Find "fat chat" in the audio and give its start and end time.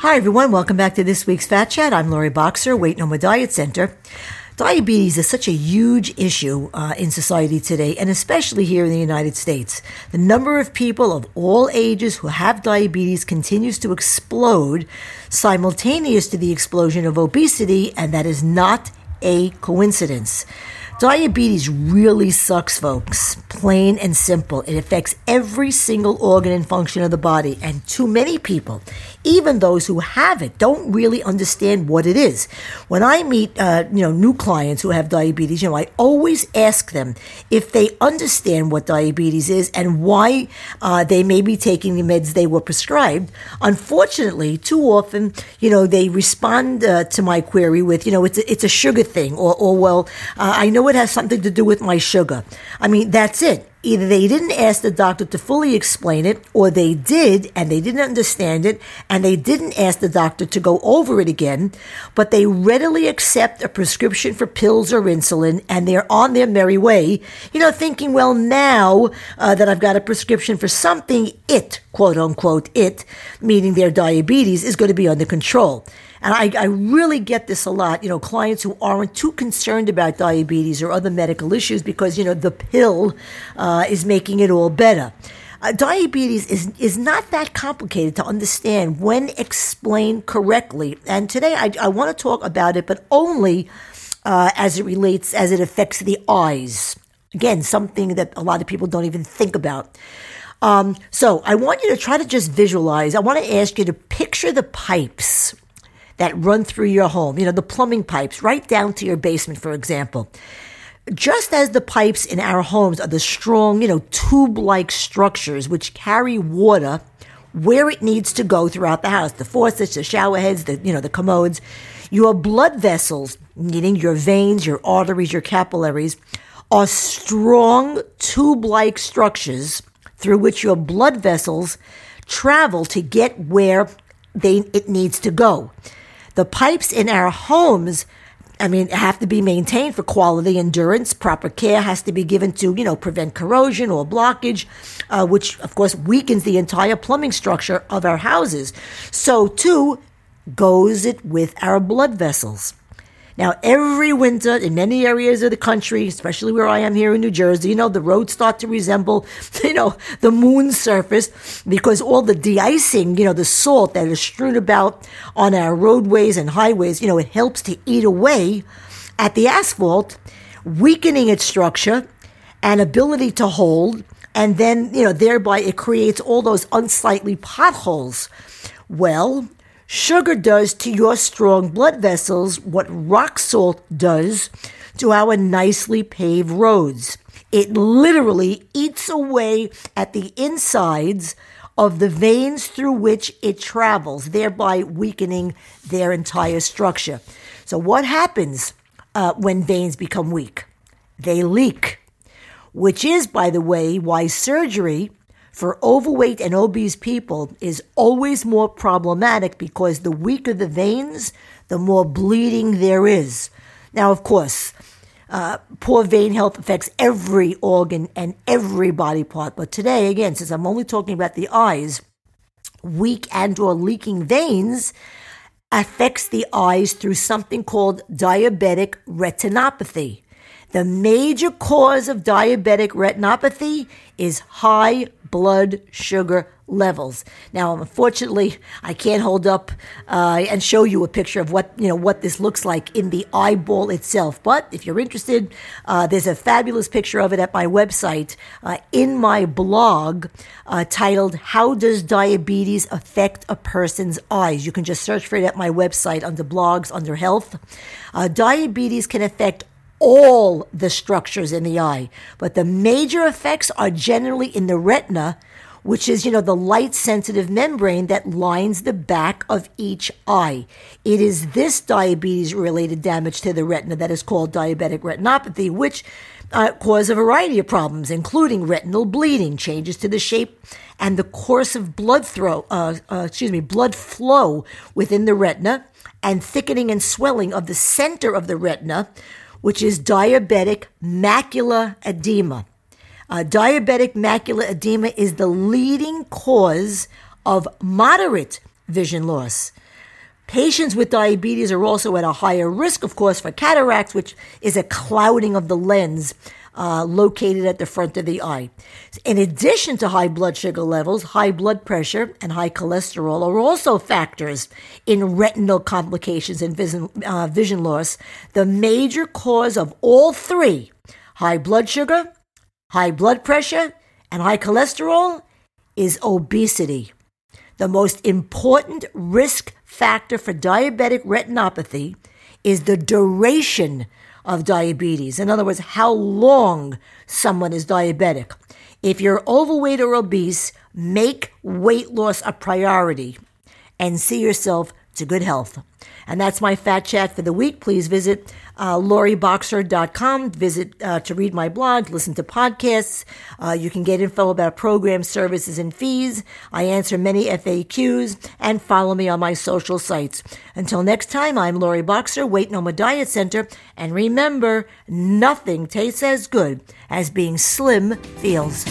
1.48-1.92, 346.76-347.34